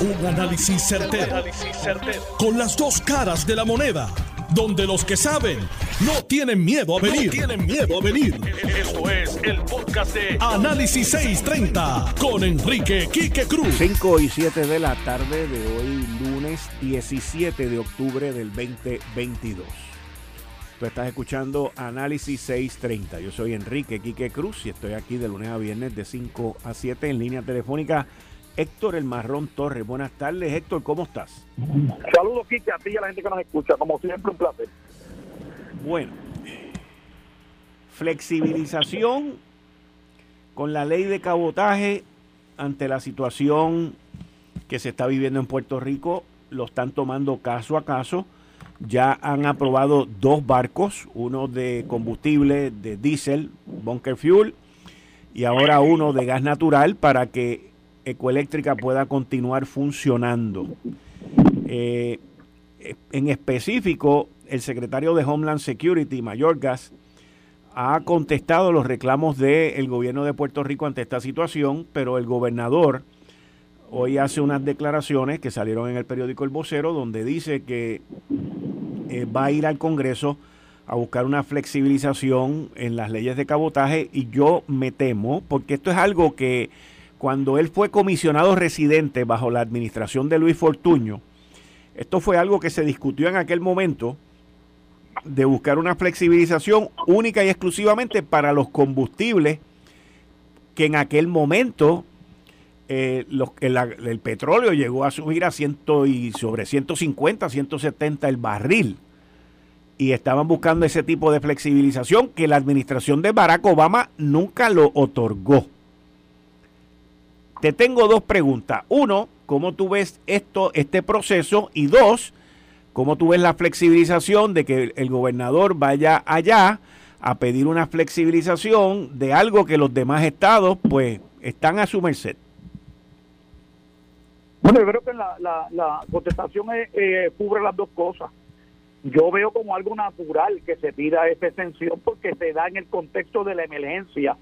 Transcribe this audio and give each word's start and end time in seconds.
Un 0.00 0.26
análisis 0.26 0.82
certero, 0.82 1.44
Con 2.38 2.56
las 2.56 2.74
dos 2.74 3.02
caras 3.02 3.46
de 3.46 3.54
la 3.54 3.66
moneda. 3.66 4.08
Donde 4.54 4.86
los 4.86 5.04
que 5.04 5.14
saben 5.14 5.58
no 6.00 6.24
tienen 6.24 6.64
miedo 6.64 6.96
a 6.96 7.02
venir. 7.02 7.30
tienen 7.30 7.66
miedo 7.66 7.98
a 7.98 8.02
venir. 8.02 8.40
Esto 8.78 9.10
es 9.10 9.38
el 9.42 9.60
podcast 9.60 10.14
de 10.14 10.38
Análisis 10.40 11.10
630 11.10 12.14
con 12.18 12.42
Enrique 12.44 13.10
Quique 13.12 13.44
Cruz. 13.44 13.74
5 13.76 14.20
y 14.20 14.28
7 14.30 14.66
de 14.66 14.78
la 14.78 14.94
tarde 15.04 15.46
de 15.46 15.76
hoy, 15.76 16.06
lunes 16.22 16.60
17 16.80 17.68
de 17.68 17.78
octubre 17.78 18.32
del 18.32 18.48
2022. 18.54 19.66
Tú 20.78 20.86
estás 20.86 21.08
escuchando 21.08 21.72
Análisis 21.76 22.40
630. 22.40 23.20
Yo 23.20 23.30
soy 23.30 23.52
Enrique 23.52 24.00
Quique 24.00 24.30
Cruz 24.30 24.64
y 24.64 24.70
estoy 24.70 24.94
aquí 24.94 25.18
de 25.18 25.28
lunes 25.28 25.50
a 25.50 25.58
viernes 25.58 25.94
de 25.94 26.06
5 26.06 26.56
a 26.64 26.72
7 26.72 27.10
en 27.10 27.18
línea 27.18 27.42
telefónica 27.42 28.06
Héctor 28.56 28.94
El 28.94 29.04
Marrón 29.04 29.48
Torres. 29.48 29.86
Buenas 29.86 30.10
tardes, 30.12 30.52
Héctor, 30.52 30.82
¿cómo 30.82 31.04
estás? 31.04 31.46
Saludos, 32.14 32.46
Kike, 32.48 32.72
a 32.72 32.78
ti 32.78 32.90
y 32.90 32.96
a 32.96 33.00
la 33.00 33.06
gente 33.08 33.22
que 33.22 33.30
nos 33.30 33.40
escucha. 33.40 33.76
Como 33.76 33.98
siempre, 33.98 34.30
un 34.30 34.36
placer. 34.36 34.68
Bueno, 35.84 36.12
flexibilización 37.92 39.34
con 40.54 40.72
la 40.72 40.84
ley 40.84 41.04
de 41.04 41.20
cabotaje 41.20 42.04
ante 42.56 42.88
la 42.88 43.00
situación 43.00 43.94
que 44.68 44.78
se 44.78 44.90
está 44.90 45.06
viviendo 45.06 45.40
en 45.40 45.46
Puerto 45.46 45.80
Rico, 45.80 46.24
lo 46.50 46.66
están 46.66 46.92
tomando 46.92 47.38
caso 47.38 47.76
a 47.76 47.84
caso. 47.84 48.26
Ya 48.86 49.18
han 49.22 49.46
aprobado 49.46 50.06
dos 50.06 50.46
barcos, 50.46 51.08
uno 51.14 51.48
de 51.48 51.84
combustible, 51.88 52.70
de 52.70 52.96
diésel, 52.96 53.50
bunker 53.66 54.16
fuel, 54.16 54.54
y 55.34 55.44
ahora 55.44 55.80
uno 55.80 56.12
de 56.12 56.24
gas 56.24 56.42
natural 56.42 56.96
para 56.96 57.26
que 57.26 57.69
Ecoeléctrica 58.04 58.74
pueda 58.76 59.06
continuar 59.06 59.66
funcionando. 59.66 60.66
Eh, 61.66 62.18
en 63.12 63.28
específico, 63.28 64.28
el 64.48 64.60
secretario 64.60 65.14
de 65.14 65.24
Homeland 65.24 65.60
Security, 65.60 66.22
Mayorgas, 66.22 66.92
ha 67.74 68.00
contestado 68.00 68.72
los 68.72 68.86
reclamos 68.86 69.38
del 69.38 69.88
gobierno 69.88 70.24
de 70.24 70.34
Puerto 70.34 70.64
Rico 70.64 70.86
ante 70.86 71.02
esta 71.02 71.20
situación, 71.20 71.86
pero 71.92 72.18
el 72.18 72.26
gobernador 72.26 73.02
hoy 73.90 74.18
hace 74.18 74.40
unas 74.40 74.64
declaraciones 74.64 75.40
que 75.40 75.50
salieron 75.50 75.90
en 75.90 75.96
el 75.96 76.04
periódico 76.04 76.44
El 76.44 76.50
Vocero, 76.50 76.92
donde 76.92 77.24
dice 77.24 77.62
que 77.62 78.02
eh, 79.08 79.24
va 79.24 79.46
a 79.46 79.50
ir 79.50 79.66
al 79.66 79.78
Congreso 79.78 80.36
a 80.86 80.96
buscar 80.96 81.24
una 81.24 81.44
flexibilización 81.44 82.70
en 82.74 82.96
las 82.96 83.10
leyes 83.10 83.36
de 83.36 83.46
cabotaje 83.46 84.08
y 84.12 84.28
yo 84.30 84.64
me 84.66 84.90
temo, 84.90 85.42
porque 85.46 85.74
esto 85.74 85.90
es 85.90 85.96
algo 85.96 86.34
que 86.34 86.70
cuando 87.20 87.58
él 87.58 87.68
fue 87.68 87.90
comisionado 87.90 88.54
residente 88.54 89.24
bajo 89.24 89.50
la 89.50 89.60
administración 89.60 90.30
de 90.30 90.38
Luis 90.38 90.56
Fortuño, 90.56 91.20
esto 91.94 92.18
fue 92.18 92.38
algo 92.38 92.60
que 92.60 92.70
se 92.70 92.82
discutió 92.82 93.28
en 93.28 93.36
aquel 93.36 93.60
momento 93.60 94.16
de 95.22 95.44
buscar 95.44 95.78
una 95.78 95.96
flexibilización 95.96 96.88
única 97.06 97.44
y 97.44 97.50
exclusivamente 97.50 98.22
para 98.22 98.54
los 98.54 98.70
combustibles 98.70 99.58
que 100.74 100.86
en 100.86 100.96
aquel 100.96 101.28
momento 101.28 102.06
eh, 102.88 103.26
el, 103.60 104.18
petróleo 104.20 104.72
llegó 104.72 105.04
a 105.04 105.10
subir 105.10 105.44
a 105.44 105.50
ciento 105.50 106.06
y 106.06 106.32
sobre 106.32 106.64
150, 106.64 107.50
170 107.50 108.30
el 108.30 108.38
barril. 108.38 108.96
Y 109.98 110.12
estaban 110.12 110.48
buscando 110.48 110.86
ese 110.86 111.02
tipo 111.02 111.30
de 111.30 111.40
flexibilización 111.40 112.28
que 112.28 112.48
la 112.48 112.56
administración 112.56 113.20
de 113.20 113.32
Barack 113.32 113.66
Obama 113.66 114.08
nunca 114.16 114.70
lo 114.70 114.90
otorgó. 114.94 115.66
Te 117.60 117.74
tengo 117.74 118.08
dos 118.08 118.22
preguntas. 118.22 118.84
Uno, 118.88 119.28
¿cómo 119.44 119.74
tú 119.74 119.90
ves 119.90 120.18
esto, 120.26 120.70
este 120.72 121.02
proceso? 121.02 121.70
Y 121.74 121.88
dos, 121.88 122.32
¿cómo 122.94 123.16
tú 123.16 123.28
ves 123.28 123.40
la 123.40 123.52
flexibilización 123.52 124.54
de 124.54 124.64
que 124.64 124.92
el 124.96 125.10
gobernador 125.10 125.74
vaya 125.74 126.22
allá 126.24 126.80
a 127.20 127.34
pedir 127.34 127.66
una 127.66 127.86
flexibilización 127.86 129.18
de 129.18 129.34
algo 129.34 129.66
que 129.66 129.76
los 129.76 129.92
demás 129.92 130.24
estados 130.24 130.78
pues 130.88 131.20
están 131.42 131.78
a 131.78 131.86
su 131.86 132.00
merced? 132.00 132.36
Bueno, 134.62 134.80
yo 134.80 134.86
creo 134.86 135.00
que 135.02 135.12
la, 135.12 135.36
la, 135.70 136.00
contestación 136.10 136.66
eh, 136.72 137.30
cubre 137.36 137.62
las 137.62 137.76
dos 137.76 137.90
cosas. 137.94 138.30
Yo 139.02 139.30
veo 139.30 139.50
como 139.50 139.74
algo 139.74 139.94
natural 139.94 140.62
que 140.64 140.76
se 140.76 140.92
pida 140.94 141.28
esa 141.28 141.46
extensión 141.46 142.00
porque 142.02 142.34
se 142.34 142.52
da 142.54 142.68
en 142.68 142.78
el 142.78 142.86
contexto 142.86 143.44
de 143.44 143.54
la 143.54 143.64
emergencia 143.64 144.36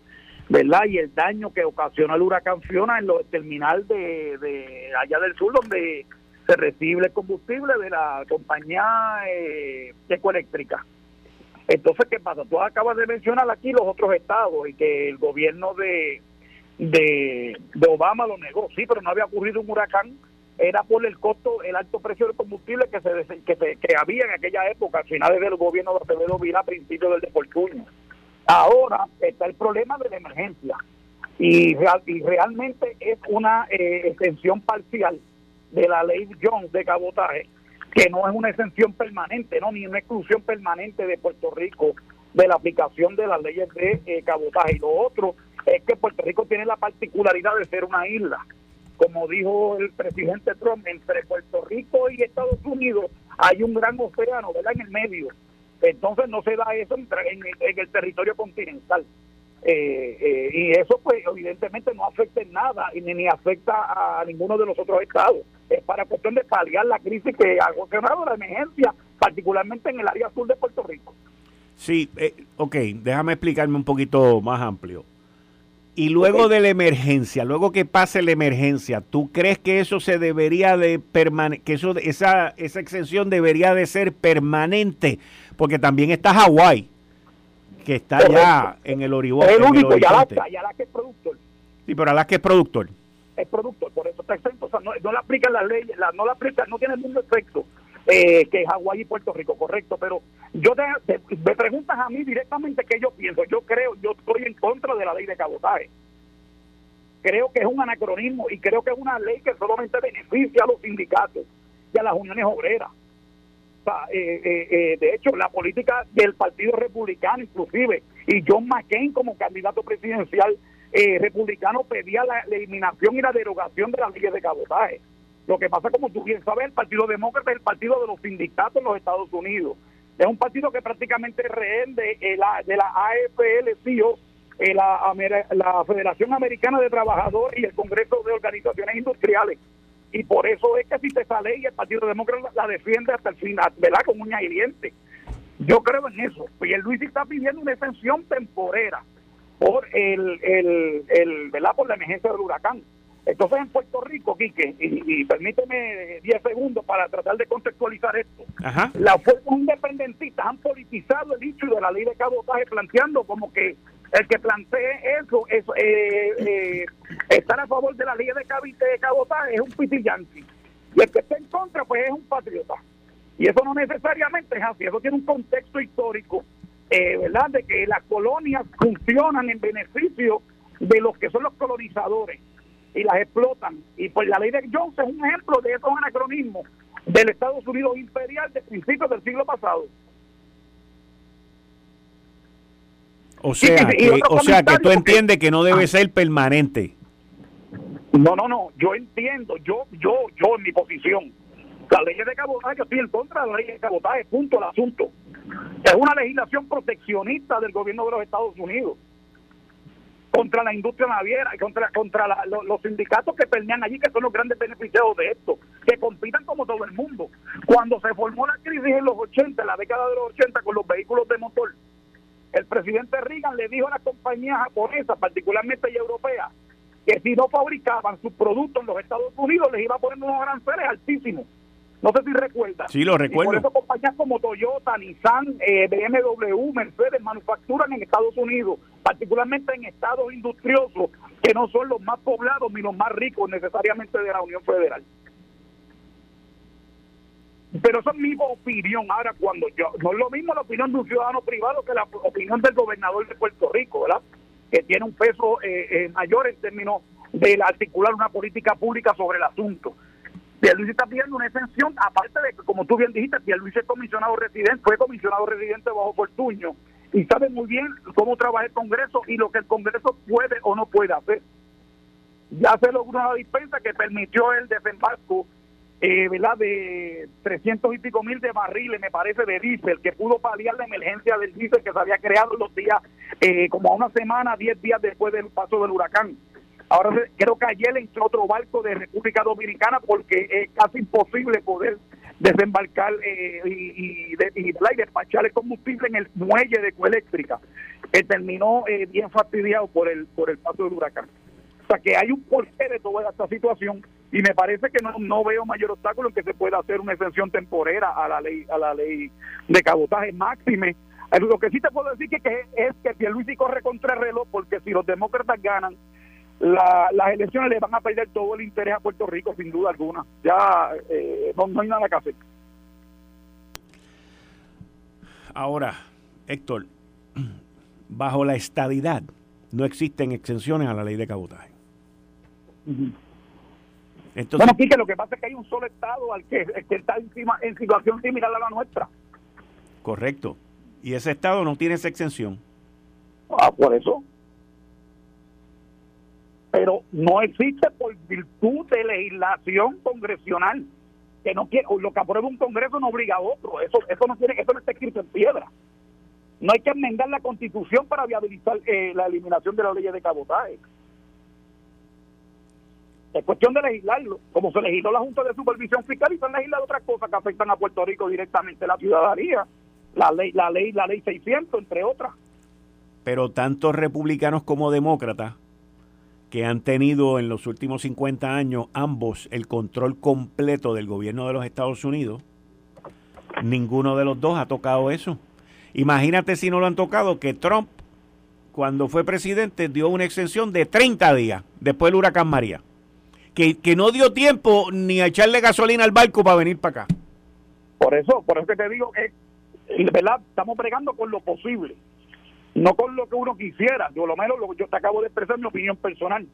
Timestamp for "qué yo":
102.84-103.10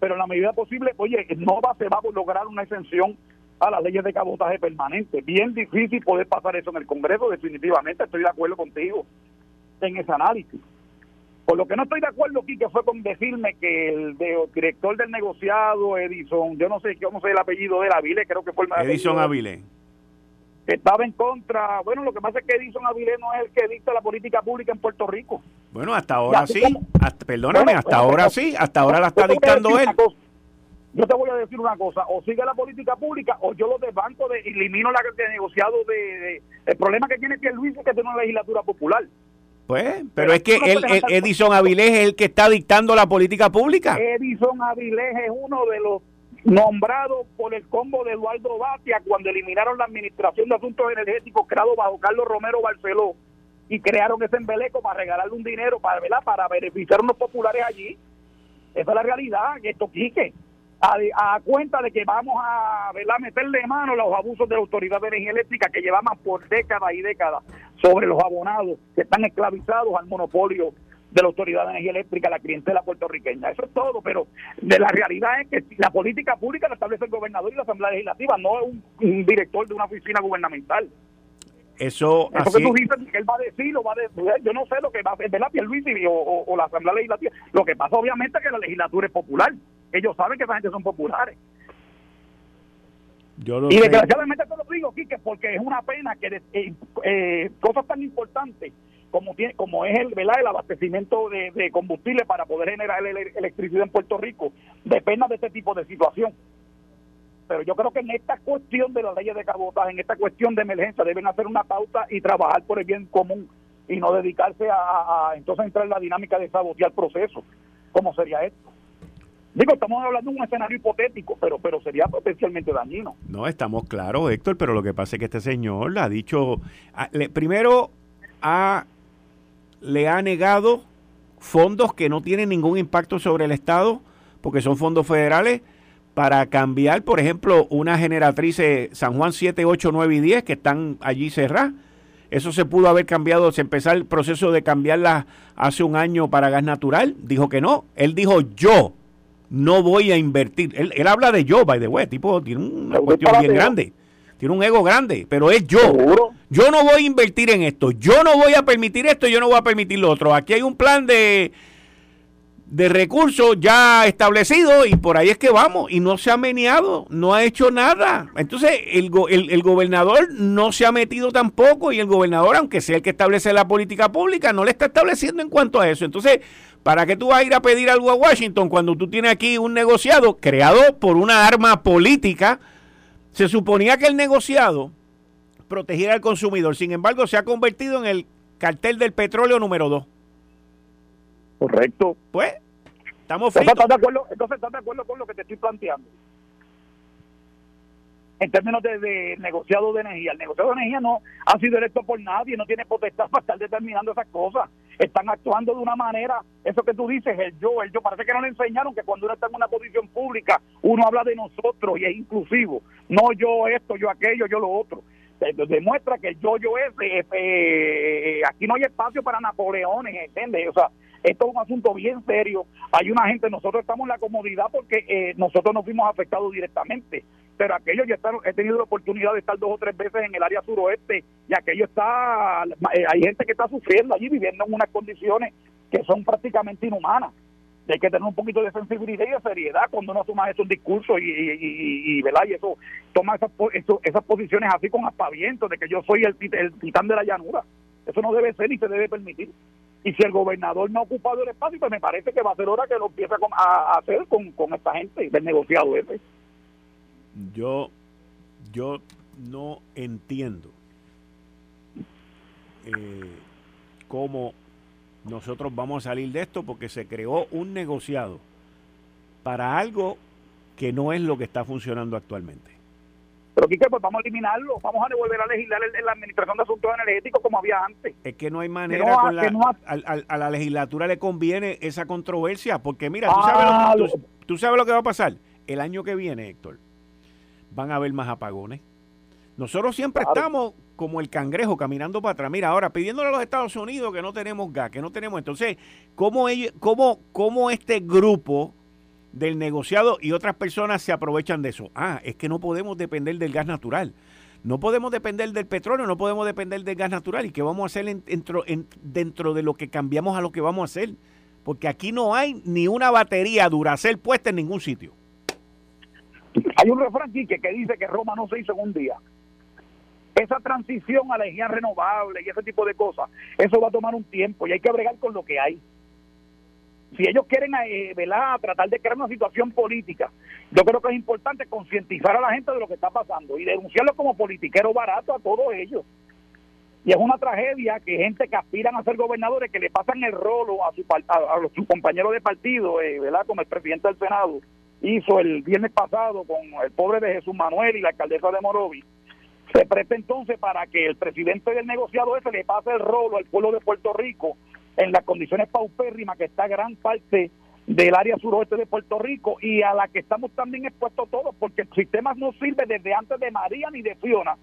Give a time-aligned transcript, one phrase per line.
[0.00, 3.16] pero en la medida posible, oye, no va, se va a lograr una exención
[3.60, 5.20] a las leyes de cabotaje permanente.
[5.20, 9.06] Bien difícil poder pasar eso en el Congreso, definitivamente estoy de acuerdo contigo
[9.80, 10.60] en ese análisis.
[11.44, 14.16] Por lo que no estoy de acuerdo aquí, que fue con decirme que el,
[14.54, 18.44] director del negociado, Edison, yo no sé cómo sé el apellido de él, Avile, creo
[18.44, 19.60] que fue el Edison Avile
[20.66, 21.80] estaba en contra.
[21.84, 24.42] Bueno, lo que pasa es que Edison Avilés no es el que dicta la política
[24.42, 25.42] pública en Puerto Rico.
[25.72, 26.62] Bueno, hasta ahora sí.
[27.26, 28.54] perdóname, hasta ahora sí.
[28.58, 29.88] Hasta ahora la está dictando él.
[30.94, 33.78] Yo te voy a decir una cosa, o sigue la política pública o yo lo
[33.78, 37.94] desbanco, de, elimino la de negociado de, El problema que tiene que Luis es que
[37.94, 39.02] tiene una legislatura popular.
[39.66, 43.96] Pues, pero, es que él, Edison Avilés es el que está dictando la política pública.
[43.98, 46.02] Edison Avilés es uno de los
[46.44, 51.74] nombrado por el combo de Eduardo Batia cuando eliminaron la Administración de Asuntos Energéticos creado
[51.76, 53.14] bajo Carlos Romero Barceló
[53.68, 56.22] y crearon ese embeleco para regalarle un dinero para, ¿verdad?
[56.24, 57.96] para beneficiar a unos populares allí.
[58.74, 60.32] Esa es la realidad, que esto quique.
[60.80, 63.18] A, cuenta de que vamos a ¿verdad?
[63.20, 66.92] meterle mano a los abusos de la Autoridad de Energía Eléctrica que llevamos por décadas
[66.92, 67.44] y décadas
[67.80, 70.74] sobre los abonados que están esclavizados al monopolio
[71.12, 73.50] de la Autoridad de Energía Eléctrica, la clientela puertorriqueña.
[73.50, 74.26] Eso es todo, pero
[74.60, 77.90] de la realidad es que la política pública la establece el gobernador y la Asamblea
[77.90, 78.82] Legislativa, no un,
[79.26, 80.88] director de una oficina gubernamental.
[81.78, 84.66] Eso, Eso que tú dices que él va a decir, va a decir, yo no
[84.66, 85.50] sé lo que va a hacer, ¿verdad?
[85.50, 87.32] Pierluisi o, o, o la Asamblea Legislativa.
[87.52, 89.52] Lo que pasa obviamente es que la legislatura es popular.
[89.92, 91.36] Ellos saben que esa gente son populares.
[93.38, 97.86] Yo y desgraciadamente te lo digo, Quique, porque es una pena que eh, eh, cosas
[97.86, 98.72] tan importantes
[99.10, 100.40] como tiene como es el ¿verdad?
[100.40, 104.52] el abastecimiento de, combustible para poder generar electricidad en Puerto Rico
[104.84, 106.32] dependa de este tipo de situación
[107.46, 110.54] pero yo creo que en esta cuestión de las leyes de cabotaje en esta cuestión
[110.54, 113.48] de emergencia deben hacer una pauta y trabajar por el bien común
[113.88, 117.44] y no dedicarse a, entonces entrar en la dinámica de sabotear el proceso
[117.92, 118.70] como sería esto
[119.54, 123.16] Digo, estamos hablando de un escenario hipotético, pero pero sería potencialmente dañino.
[123.28, 126.58] No, estamos claros, Héctor, pero lo que pasa es que este señor ha dicho,
[127.34, 127.90] primero
[128.40, 128.86] ha
[129.82, 130.84] le ha negado
[131.38, 134.00] fondos que no tienen ningún impacto sobre el Estado,
[134.40, 135.60] porque son fondos federales,
[136.14, 138.60] para cambiar, por ejemplo, una generatriz
[138.92, 141.72] San Juan 7, 8, 9 y 10 que están allí cerradas.
[142.30, 146.48] Eso se pudo haber cambiado, se empezó el proceso de cambiarlas hace un año para
[146.48, 147.14] gas natural.
[147.22, 147.84] Dijo que no.
[147.94, 148.94] Él dijo yo
[149.50, 150.72] no voy a invertir.
[150.76, 152.06] Él, él habla de yo, by the way.
[152.06, 153.92] Tipo, tiene una cuestión bien grande
[154.42, 155.78] tiene un ego grande, pero es yo.
[156.50, 159.46] Yo no voy a invertir en esto, yo no voy a permitir esto, yo no
[159.46, 160.34] voy a permitir lo otro.
[160.34, 161.52] Aquí hay un plan de,
[162.72, 165.92] de recursos ya establecido y por ahí es que vamos.
[165.92, 168.32] Y no se ha meneado, no ha hecho nada.
[168.34, 173.02] Entonces el, el, gobernador no se ha metido tampoco y el gobernador, aunque sea el
[173.02, 176.06] que establece la política pública, no le está estableciendo en cuanto a eso.
[176.06, 176.40] Entonces,
[176.82, 179.58] ¿para qué tú vas a ir a pedir algo a Washington cuando tú tienes aquí
[179.58, 182.58] un negociado creado por una arma política?
[183.32, 184.92] Se suponía que el negociado
[185.68, 188.26] protegiera al consumidor, sin embargo se ha convertido en el
[188.56, 190.06] cartel del petróleo número dos.
[191.62, 192.16] Correcto.
[192.32, 192.54] Pues,
[193.20, 193.72] estamos fritos.
[193.72, 196.08] ¿Estás de acuerdo, entonces, ¿estás de acuerdo con lo que te estoy planteando?
[198.40, 200.32] En términos de, negociado de energía.
[200.32, 203.58] El negociado de energía no ha sido electo por nadie, no tiene potestad para estar
[203.58, 204.68] determinando esas cosas.
[204.98, 208.32] Están actuando de una manera, eso que tú dices, el yo, el yo, parece que
[208.32, 211.96] no le enseñaron que cuando uno está en una posición pública, uno habla de nosotros
[212.00, 212.82] y es inclusivo.
[213.08, 215.04] No yo esto, yo aquello, yo lo otro
[215.50, 220.68] demuestra que el yo-yo es, eh, eh, aquí no hay espacio para Napoleones, ¿entiendes?
[220.68, 220.88] O sea,
[221.22, 222.66] esto es un asunto bien serio.
[222.92, 227.24] Hay una gente, nosotros estamos en la comodidad porque eh, nosotros no fuimos afectados directamente,
[227.56, 230.42] pero aquello yo he tenido la oportunidad de estar dos o tres veces en el
[230.42, 235.54] área suroeste y aquello está, hay gente que está sufriendo allí, viviendo en unas condiciones
[235.90, 237.32] que son prácticamente inhumanas
[237.88, 241.18] hay que tener un poquito de sensibilidad y de seriedad cuando uno toma esos discursos
[241.20, 242.76] y, y, y, y eso
[243.12, 243.50] toma esas,
[244.02, 247.62] esas posiciones así con aspavientos de que yo soy el, el titán de la llanura.
[248.06, 249.50] Eso no debe ser ni se debe permitir.
[250.04, 252.56] Y si el gobernador no ha ocupado el espacio, pues me parece que va a
[252.56, 256.20] ser hora que lo empiece a, hacer con, esta gente del negociado ese.
[257.54, 257.90] Yo,
[258.72, 258.98] yo
[259.38, 260.70] no entiendo
[262.84, 263.30] eh,
[264.08, 264.54] cómo
[265.24, 268.40] nosotros vamos a salir de esto porque se creó un negociado
[269.44, 270.18] para algo
[270.76, 272.71] que no es lo que está funcionando actualmente.
[273.54, 276.62] Pero Quique, pues vamos a eliminarlo, vamos a devolver a legislar en la Administración de
[276.62, 278.14] Asuntos Energéticos como había antes.
[278.24, 283.40] Es que no hay manera, a, la legislatura le conviene esa controversia, porque mira, tú,
[283.42, 283.94] sabes lo, ah,
[284.46, 285.34] tú sabes lo que va a pasar.
[285.66, 286.78] El año que viene, Héctor,
[287.70, 288.80] van a haber más apagones
[289.56, 292.50] nosotros siempre estamos como el cangrejo caminando para atrás.
[292.50, 295.38] Mira, ahora pidiéndole a los Estados Unidos que no tenemos gas, que no tenemos.
[295.38, 295.76] Entonces,
[296.14, 298.74] ¿cómo, ellos, cómo, cómo este grupo
[299.32, 301.90] del negociado y otras personas se aprovechan de eso?
[301.94, 304.14] Ah, es que no podemos depender del gas natural.
[304.64, 307.46] No podemos depender del petróleo, no podemos depender del gas natural.
[307.46, 308.64] ¿Y qué vamos a hacer dentro,
[309.02, 311.14] dentro de lo que cambiamos a lo que vamos a hacer?
[311.64, 315.12] Porque aquí no hay ni una batería Duracell puesta en ningún sitio.
[316.76, 319.16] Hay un refrán que, que dice que Roma no se hizo en un día
[320.34, 324.14] esa transición a la energía renovable y ese tipo de cosas, eso va a tomar
[324.14, 325.80] un tiempo y hay que bregar con lo que hay.
[327.16, 328.14] Si ellos quieren eh,
[328.60, 330.30] tratar de crear una situación política,
[330.70, 333.64] yo creo que es importante concientizar a la gente de lo que está pasando y
[333.64, 336.04] denunciarlo como politiquero barato a todos ellos.
[337.04, 340.32] Y es una tragedia que gente que aspiran a ser gobernadores, que le pasan el
[340.32, 343.44] rolo a su, a, sus compañeros de partido, eh, ¿verdad?
[343.46, 344.60] Como el presidente del Senado,
[345.02, 349.04] hizo el viernes pasado con el pobre de Jesús Manuel y la alcaldesa de Morovi,
[349.74, 353.44] se presta entonces para que el presidente del negociado ese le pase el rolo al
[353.46, 354.56] pueblo de Puerto Rico
[354.96, 357.50] en las condiciones paupérrimas que está gran parte
[357.86, 361.82] del área suroeste de Puerto Rico y a la que estamos también expuestos todos, porque
[361.82, 364.56] el sistema no sirve desde antes de María ni de Fiona,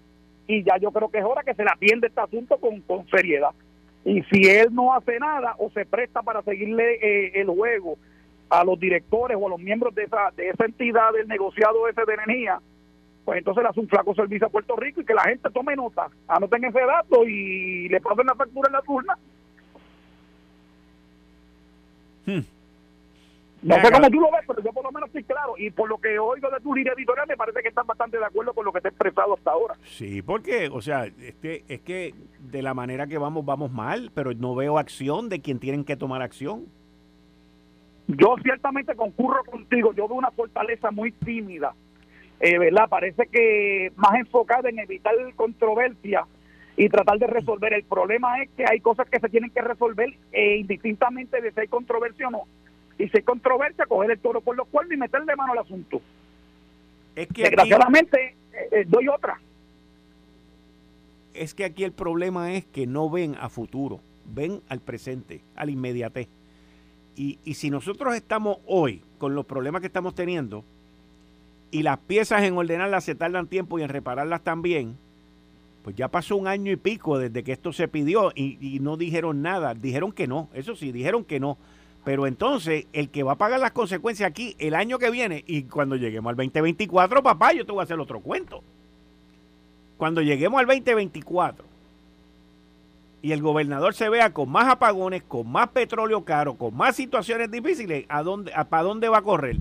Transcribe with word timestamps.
y 0.46 0.62
ya 0.62 0.78
yo 0.78 0.90
creo 0.90 1.08
que 1.10 1.18
es 1.18 1.24
hora 1.24 1.42
que 1.42 1.54
se 1.54 1.64
le 1.64 1.70
atiende 1.70 2.08
este 2.08 2.20
asunto 2.20 2.58
con, 2.58 2.80
con 2.80 3.06
seriedad. 3.08 3.50
Y 4.04 4.22
si 4.24 4.48
él 4.48 4.68
no 4.72 4.94
hace 4.94 5.18
nada 5.18 5.54
o 5.58 5.70
se 5.70 5.84
presta 5.84 6.22
para 6.22 6.42
seguirle 6.42 6.94
eh, 6.94 7.40
el 7.40 7.48
juego 7.48 7.98
a 8.48 8.64
los 8.64 8.80
directores 8.80 9.36
o 9.40 9.46
a 9.46 9.50
los 9.50 9.60
miembros 9.60 9.94
de 9.94 10.04
esa, 10.04 10.30
de 10.36 10.48
esa 10.48 10.64
entidad 10.64 11.12
del 11.12 11.28
negociado 11.28 11.86
ese 11.86 12.04
de 12.04 12.14
energía, 12.14 12.60
pues 13.24 13.38
entonces 13.38 13.62
le 13.62 13.68
hace 13.68 13.80
un 13.80 13.88
flaco 13.88 14.14
servicio 14.14 14.46
a 14.46 14.50
Puerto 14.50 14.74
Rico 14.76 15.00
y 15.00 15.04
que 15.04 15.14
la 15.14 15.22
gente 15.22 15.50
tome 15.50 15.76
nota, 15.76 16.08
anoten 16.26 16.64
ese 16.64 16.80
dato 16.80 17.24
y 17.26 17.88
le 17.88 18.00
pasen 18.00 18.26
la 18.26 18.34
factura 18.34 18.68
en 18.68 18.72
la 18.72 18.82
turna. 18.82 19.18
Hmm. 22.30 22.44
No 23.62 23.74
sé 23.74 23.92
cómo 23.92 24.10
tú 24.10 24.20
lo 24.20 24.30
ves, 24.30 24.40
pero 24.46 24.62
yo 24.62 24.72
por 24.72 24.84
lo 24.84 24.92
menos 24.92 25.08
estoy 25.08 25.24
claro. 25.24 25.54
Y 25.58 25.70
por 25.70 25.88
lo 25.88 25.98
que 25.98 26.18
oigo 26.18 26.48
de 26.48 26.60
tu 26.60 26.74
línea 26.74 26.94
editorial, 26.94 27.26
me 27.28 27.36
parece 27.36 27.60
que 27.60 27.68
estás 27.68 27.86
bastante 27.86 28.18
de 28.18 28.24
acuerdo 28.24 28.54
con 28.54 28.64
lo 28.64 28.72
que 28.72 28.80
te 28.80 28.88
he 28.88 28.90
expresado 28.90 29.34
hasta 29.34 29.50
ahora. 29.50 29.74
Sí, 29.84 30.22
porque, 30.22 30.70
o 30.72 30.80
sea, 30.80 31.06
este, 31.06 31.64
es 31.68 31.80
que 31.82 32.14
de 32.38 32.62
la 32.62 32.72
manera 32.72 33.06
que 33.06 33.18
vamos, 33.18 33.44
vamos 33.44 33.70
mal, 33.70 34.10
pero 34.14 34.32
no 34.32 34.54
veo 34.54 34.78
acción 34.78 35.28
de 35.28 35.40
quien 35.40 35.58
tienen 35.58 35.84
que 35.84 35.96
tomar 35.96 36.22
acción. 36.22 36.66
Yo 38.06 38.34
ciertamente 38.42 38.96
concurro 38.96 39.44
contigo. 39.44 39.92
Yo 39.92 40.08
veo 40.08 40.16
una 40.16 40.30
fortaleza 40.30 40.90
muy 40.90 41.12
tímida, 41.12 41.74
eh, 42.40 42.58
¿verdad? 42.58 42.88
Parece 42.88 43.26
que 43.26 43.92
más 43.96 44.14
enfocada 44.14 44.70
en 44.70 44.78
evitar 44.78 45.14
controversia 45.36 46.24
y 46.76 46.88
tratar 46.88 47.18
de 47.18 47.26
resolver. 47.26 47.72
El 47.72 47.84
problema 47.84 48.42
es 48.42 48.50
que 48.56 48.64
hay 48.68 48.80
cosas 48.80 49.08
que 49.08 49.20
se 49.20 49.28
tienen 49.28 49.50
que 49.50 49.60
resolver 49.60 50.14
e 50.32 50.56
indistintamente 50.56 51.40
de 51.40 51.52
si 51.52 51.60
hay 51.60 51.68
controversia 51.68 52.28
o 52.28 52.30
no 52.30 52.42
y 53.00 53.08
si 53.08 53.16
hay 53.16 53.22
controversia, 53.22 53.86
coger 53.86 54.10
el 54.10 54.18
toro 54.18 54.42
por 54.42 54.56
los 54.56 54.68
cuernos 54.68 54.94
y 54.94 54.98
meterle 54.98 55.34
mano 55.34 55.52
al 55.52 55.60
asunto. 55.60 56.02
Es 57.16 57.28
que 57.28 57.44
Desgraciadamente, 57.44 58.36
eh, 58.52 58.68
eh, 58.72 58.84
doy 58.86 59.08
otra. 59.08 59.40
Es 61.32 61.54
que 61.54 61.64
aquí 61.64 61.82
el 61.84 61.92
problema 61.92 62.52
es 62.52 62.66
que 62.66 62.86
no 62.86 63.08
ven 63.08 63.36
a 63.40 63.48
futuro, 63.48 64.00
ven 64.26 64.60
al 64.68 64.80
presente, 64.80 65.40
al 65.56 65.70
inmediate. 65.70 66.28
Y, 67.16 67.38
y 67.44 67.54
si 67.54 67.70
nosotros 67.70 68.14
estamos 68.14 68.58
hoy 68.66 69.02
con 69.18 69.34
los 69.34 69.46
problemas 69.46 69.80
que 69.80 69.86
estamos 69.86 70.14
teniendo 70.14 70.62
y 71.70 71.82
las 71.82 71.98
piezas 72.00 72.42
en 72.42 72.56
ordenarlas 72.56 73.04
se 73.04 73.14
tardan 73.14 73.46
tiempo 73.46 73.78
y 73.78 73.82
en 73.82 73.88
repararlas 73.88 74.42
también, 74.42 74.96
pues 75.82 75.96
ya 75.96 76.08
pasó 76.08 76.36
un 76.36 76.46
año 76.46 76.72
y 76.72 76.76
pico 76.76 77.18
desde 77.18 77.42
que 77.42 77.52
esto 77.52 77.72
se 77.72 77.88
pidió 77.88 78.32
y, 78.34 78.78
no 78.80 78.96
dijeron 78.96 79.42
nada. 79.42 79.74
Dijeron 79.74 80.12
que 80.12 80.26
no, 80.26 80.48
eso 80.54 80.76
sí, 80.76 80.92
dijeron 80.92 81.24
que 81.24 81.40
no 81.40 81.58
pero 82.04 82.26
entonces, 82.26 82.86
el 82.92 83.10
que 83.10 83.22
va 83.22 83.32
a 83.32 83.38
pagar 83.38 83.60
las 83.60 83.72
consecuencias 83.72 84.28
aquí 84.28 84.56
el 84.58 84.74
año 84.74 84.98
que 84.98 85.10
viene, 85.10 85.44
y 85.46 85.64
cuando 85.64 85.96
lleguemos 85.96 86.30
al 86.30 86.36
2024, 86.36 87.22
papá, 87.22 87.52
yo 87.52 87.66
te 87.66 87.72
voy 87.72 87.80
a 87.80 87.84
hacer 87.84 88.00
otro 88.00 88.20
cuento. 88.20 88.62
Cuando 89.98 90.22
lleguemos 90.22 90.58
al 90.60 90.66
2024 90.66 91.64
y 93.22 93.32
el 93.32 93.42
gobernador 93.42 93.92
se 93.92 94.08
vea 94.08 94.32
con 94.32 94.48
más 94.48 94.66
apagones, 94.66 95.22
con 95.22 95.50
más 95.50 95.68
petróleo 95.68 96.24
caro, 96.24 96.54
con 96.54 96.74
más 96.74 96.96
situaciones 96.96 97.50
difíciles, 97.50 98.06
¿a 98.08 98.22
dónde, 98.22 98.50
a, 98.54 98.64
¿para 98.64 98.82
dónde 98.82 99.10
va 99.10 99.18
a 99.18 99.22
correr? 99.22 99.58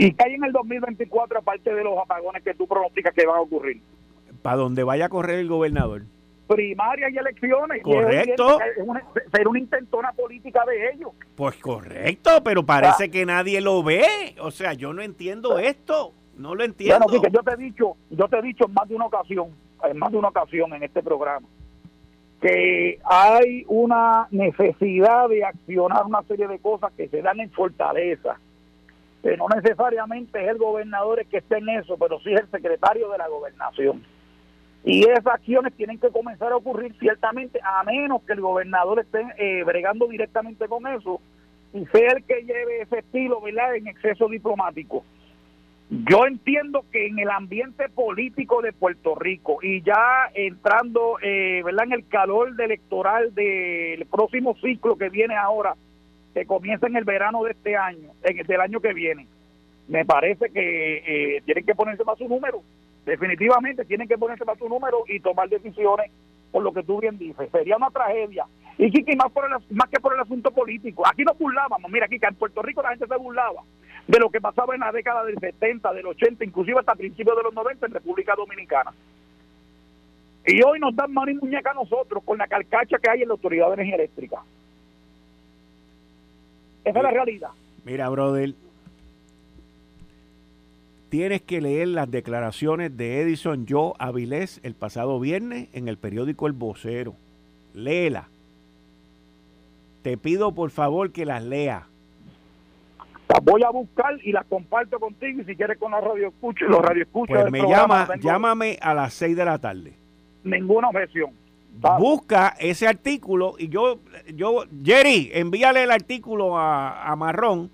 ¿Y 0.00 0.12
qué 0.12 0.24
hay 0.24 0.34
en 0.34 0.44
el 0.44 0.52
2024 0.52 1.38
aparte 1.38 1.74
de 1.74 1.84
los 1.84 1.98
apagones 1.98 2.42
que 2.42 2.54
tú 2.54 2.66
pronosticas 2.66 3.14
que 3.14 3.26
van 3.26 3.36
a 3.36 3.40
ocurrir? 3.40 3.80
Para 4.42 4.56
dónde 4.56 4.84
vaya 4.84 5.06
a 5.06 5.08
correr 5.08 5.38
el 5.38 5.48
gobernador 5.48 6.02
primarias 6.54 7.12
y 7.12 7.18
elecciones. 7.18 7.82
Correcto. 7.82 8.60
es 8.60 8.84
una, 8.84 9.02
ser 9.32 9.46
una 9.46 9.58
intentona 9.58 10.12
política 10.12 10.64
de 10.66 10.90
ellos. 10.90 11.12
Pues 11.36 11.56
correcto, 11.56 12.42
pero 12.42 12.64
parece 12.64 13.10
que 13.10 13.24
nadie 13.24 13.60
lo 13.60 13.82
ve. 13.82 14.04
O 14.40 14.50
sea, 14.50 14.72
yo 14.72 14.92
no 14.92 15.02
entiendo 15.02 15.58
esto. 15.58 16.12
No 16.36 16.54
lo 16.54 16.64
entiendo. 16.64 17.06
Bueno, 17.06 17.28
yo 17.30 17.42
te 17.42 17.52
he 17.52 17.56
dicho, 17.56 17.96
yo 18.10 18.28
te 18.28 18.38
he 18.38 18.42
dicho 18.42 18.64
en 18.66 18.72
más 18.72 18.88
de 18.88 18.96
una 18.96 19.06
ocasión, 19.06 19.50
en 19.84 19.98
más 19.98 20.10
de 20.10 20.18
una 20.18 20.28
ocasión 20.28 20.72
en 20.72 20.82
este 20.82 21.02
programa, 21.02 21.46
que 22.40 22.98
hay 23.04 23.64
una 23.68 24.26
necesidad 24.30 25.28
de 25.28 25.44
accionar 25.44 26.06
una 26.06 26.22
serie 26.22 26.48
de 26.48 26.58
cosas 26.58 26.92
que 26.96 27.08
se 27.08 27.20
dan 27.20 27.40
en 27.40 27.50
fortaleza. 27.50 28.40
Que 29.22 29.36
no 29.36 29.46
necesariamente 29.54 30.42
es 30.42 30.48
el 30.48 30.58
gobernador 30.58 31.20
el 31.20 31.26
que 31.26 31.38
esté 31.38 31.58
en 31.58 31.68
eso, 31.68 31.96
pero 31.98 32.18
sí 32.20 32.32
es 32.32 32.40
el 32.40 32.50
secretario 32.50 33.10
de 33.10 33.18
la 33.18 33.28
gobernación. 33.28 34.02
Y 34.82 35.02
esas 35.02 35.26
acciones 35.26 35.74
tienen 35.74 35.98
que 35.98 36.08
comenzar 36.08 36.52
a 36.52 36.56
ocurrir 36.56 36.94
ciertamente, 36.98 37.60
a 37.62 37.84
menos 37.84 38.22
que 38.22 38.32
el 38.32 38.40
gobernador 38.40 39.00
esté 39.00 39.26
eh, 39.36 39.62
bregando 39.64 40.06
directamente 40.06 40.66
con 40.68 40.86
eso 40.86 41.20
y 41.72 41.84
sea 41.86 42.12
el 42.12 42.24
que 42.24 42.42
lleve 42.42 42.82
ese 42.82 43.00
estilo, 43.00 43.40
¿verdad?, 43.40 43.76
en 43.76 43.88
exceso 43.88 44.28
diplomático. 44.28 45.04
Yo 45.90 46.24
entiendo 46.26 46.84
que 46.92 47.08
en 47.08 47.18
el 47.18 47.28
ambiente 47.30 47.88
político 47.88 48.62
de 48.62 48.72
Puerto 48.72 49.16
Rico 49.16 49.58
y 49.60 49.82
ya 49.82 50.30
entrando, 50.34 51.18
eh, 51.20 51.62
¿verdad?, 51.64 51.86
en 51.86 51.92
el 51.92 52.08
calor 52.08 52.54
electoral 52.58 53.34
del 53.34 54.06
próximo 54.06 54.56
ciclo 54.62 54.96
que 54.96 55.10
viene 55.10 55.36
ahora, 55.36 55.74
que 56.34 56.46
comienza 56.46 56.86
en 56.86 56.96
el 56.96 57.04
verano 57.04 57.42
de 57.44 57.52
este 57.52 57.76
año, 57.76 58.10
en, 58.22 58.46
del 58.46 58.60
año 58.60 58.80
que 58.80 58.92
viene, 58.92 59.26
me 59.88 60.04
parece 60.04 60.50
que 60.50 61.36
eh, 61.36 61.42
tienen 61.44 61.66
que 61.66 61.74
ponerse 61.74 62.04
más 62.04 62.18
su 62.18 62.28
número 62.28 62.62
definitivamente 63.04 63.84
tienen 63.84 64.08
que 64.08 64.18
ponerse 64.18 64.44
para 64.44 64.58
su 64.58 64.68
número 64.68 65.04
y 65.08 65.20
tomar 65.20 65.48
decisiones 65.48 66.10
por 66.52 66.62
lo 66.62 66.72
que 66.72 66.82
tú 66.82 67.00
bien 67.00 67.18
dices. 67.18 67.48
Sería 67.50 67.76
una 67.76 67.90
tragedia. 67.90 68.46
Y 68.78 68.90
Kiki, 68.90 69.16
más, 69.16 69.30
por 69.32 69.44
el, 69.44 69.76
más 69.76 69.88
que 69.88 70.00
por 70.00 70.14
el 70.14 70.20
asunto 70.20 70.50
político. 70.50 71.06
Aquí 71.06 71.22
nos 71.22 71.38
burlábamos. 71.38 71.90
Mira, 71.90 72.06
aquí 72.06 72.18
en 72.20 72.34
Puerto 72.34 72.62
Rico 72.62 72.82
la 72.82 72.90
gente 72.90 73.06
se 73.06 73.16
burlaba 73.16 73.62
de 74.06 74.18
lo 74.18 74.30
que 74.30 74.40
pasaba 74.40 74.74
en 74.74 74.80
la 74.80 74.90
década 74.90 75.24
del 75.24 75.38
70, 75.38 75.92
del 75.92 76.06
80, 76.06 76.44
inclusive 76.44 76.80
hasta 76.80 76.94
principios 76.94 77.36
de 77.36 77.42
los 77.42 77.54
90 77.54 77.86
en 77.86 77.92
República 77.92 78.34
Dominicana. 78.34 78.92
Y 80.46 80.62
hoy 80.62 80.80
nos 80.80 80.96
dan 80.96 81.12
mano 81.12 81.30
y 81.30 81.34
muñeca 81.34 81.70
a 81.70 81.74
nosotros 81.74 82.24
con 82.24 82.38
la 82.38 82.46
carcacha 82.46 82.98
que 82.98 83.10
hay 83.10 83.22
en 83.22 83.28
la 83.28 83.34
Autoridad 83.34 83.68
de 83.68 83.74
Energía 83.74 83.96
Eléctrica. 83.96 84.42
Esa 86.90 86.98
es 86.98 87.04
la 87.04 87.10
realidad. 87.10 87.50
Mira, 87.84 88.08
brother, 88.08 88.54
tienes 91.08 91.42
que 91.42 91.60
leer 91.60 91.88
las 91.88 92.10
declaraciones 92.10 92.96
de 92.96 93.20
Edison 93.20 93.64
Joe 93.68 93.92
Avilés 93.98 94.60
el 94.64 94.74
pasado 94.74 95.20
viernes 95.20 95.68
en 95.72 95.86
el 95.86 95.98
periódico 95.98 96.48
El 96.48 96.52
Vocero. 96.52 97.14
Léela. 97.74 98.28
Te 100.02 100.16
pido 100.16 100.52
por 100.52 100.70
favor 100.70 101.12
que 101.12 101.24
las 101.24 101.44
lea. 101.44 101.86
Las 103.28 103.44
voy 103.44 103.62
a 103.62 103.70
buscar 103.70 104.18
y 104.24 104.32
las 104.32 104.44
comparto 104.46 104.98
contigo 104.98 105.42
y 105.42 105.44
si 105.44 105.54
quieres 105.54 105.78
con 105.78 105.92
la 105.92 106.00
radio 106.00 106.28
escucha, 106.28 106.64
los 106.64 106.80
radio 106.80 107.04
escucha. 107.04 107.34
Pues 107.34 107.52
me 107.52 107.60
llama, 107.60 108.08
llámame 108.20 108.78
a 108.80 108.94
las 108.94 109.14
6 109.14 109.36
de 109.36 109.44
la 109.44 109.58
tarde. 109.58 109.94
Ninguna 110.42 110.88
objeción. 110.88 111.30
Busca 111.98 112.56
ese 112.58 112.86
artículo 112.86 113.54
y 113.58 113.68
yo, 113.68 114.00
yo, 114.34 114.64
Jerry, 114.84 115.30
envíale 115.32 115.82
el 115.82 115.90
artículo 115.90 116.58
a, 116.58 117.10
a 117.10 117.16
Marrón 117.16 117.70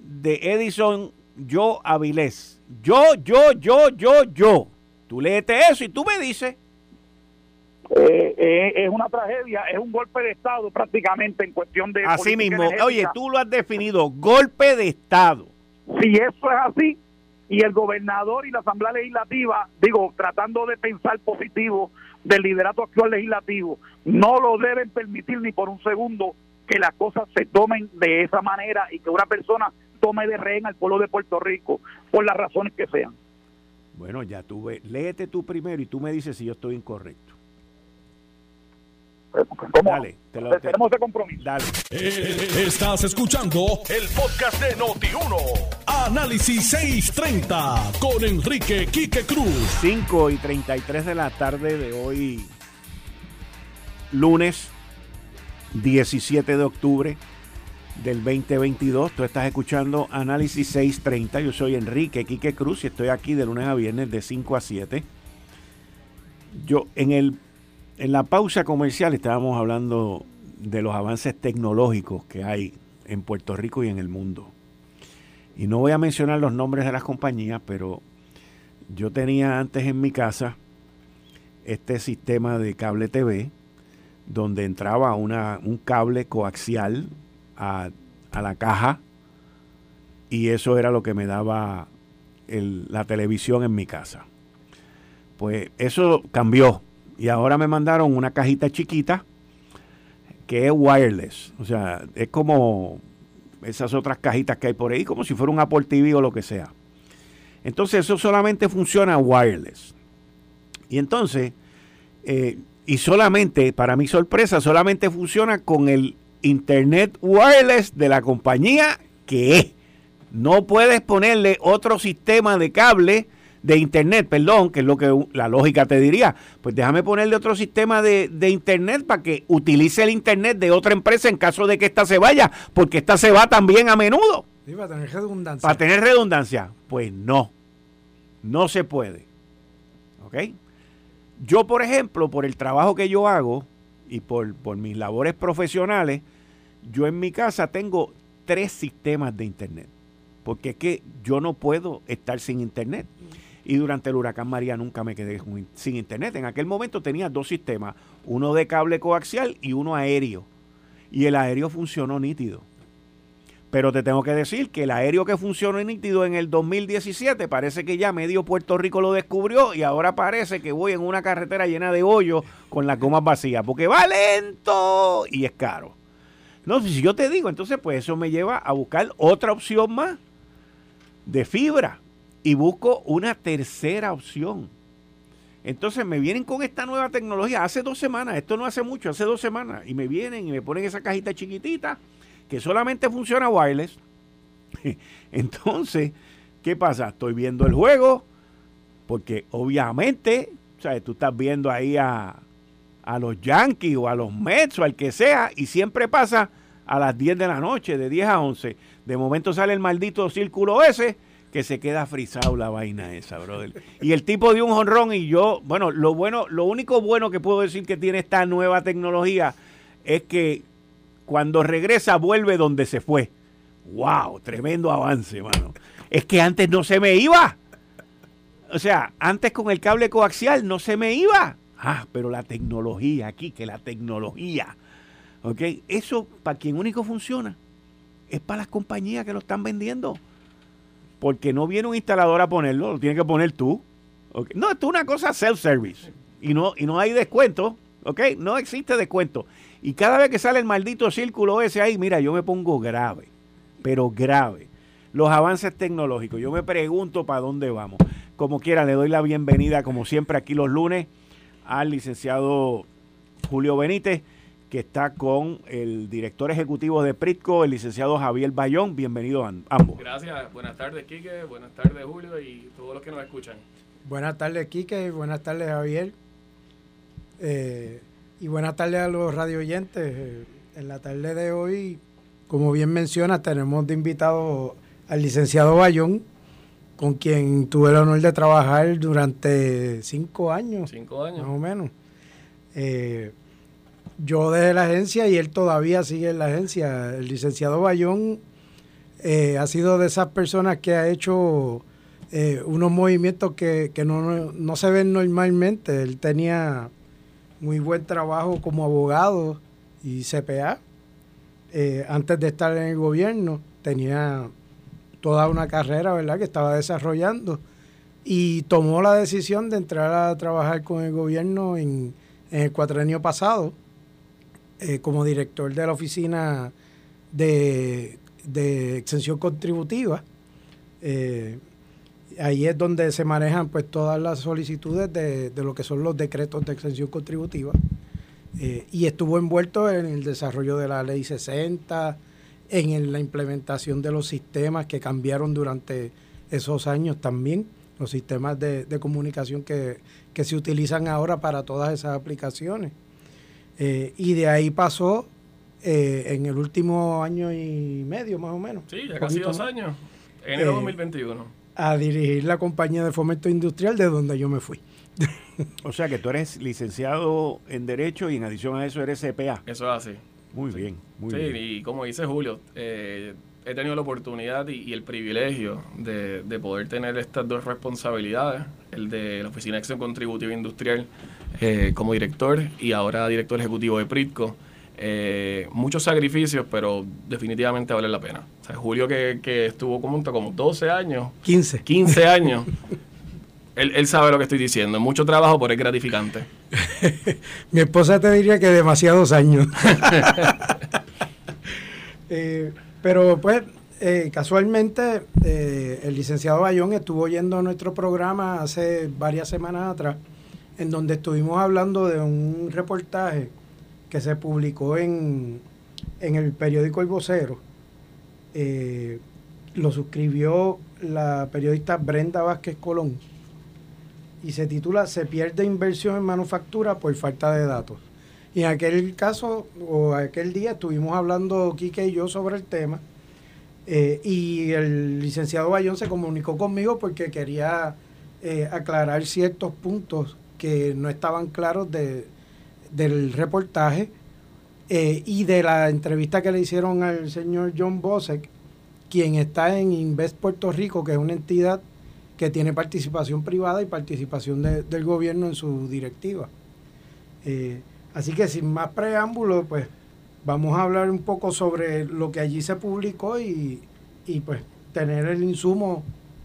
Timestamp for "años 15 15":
390.90-392.26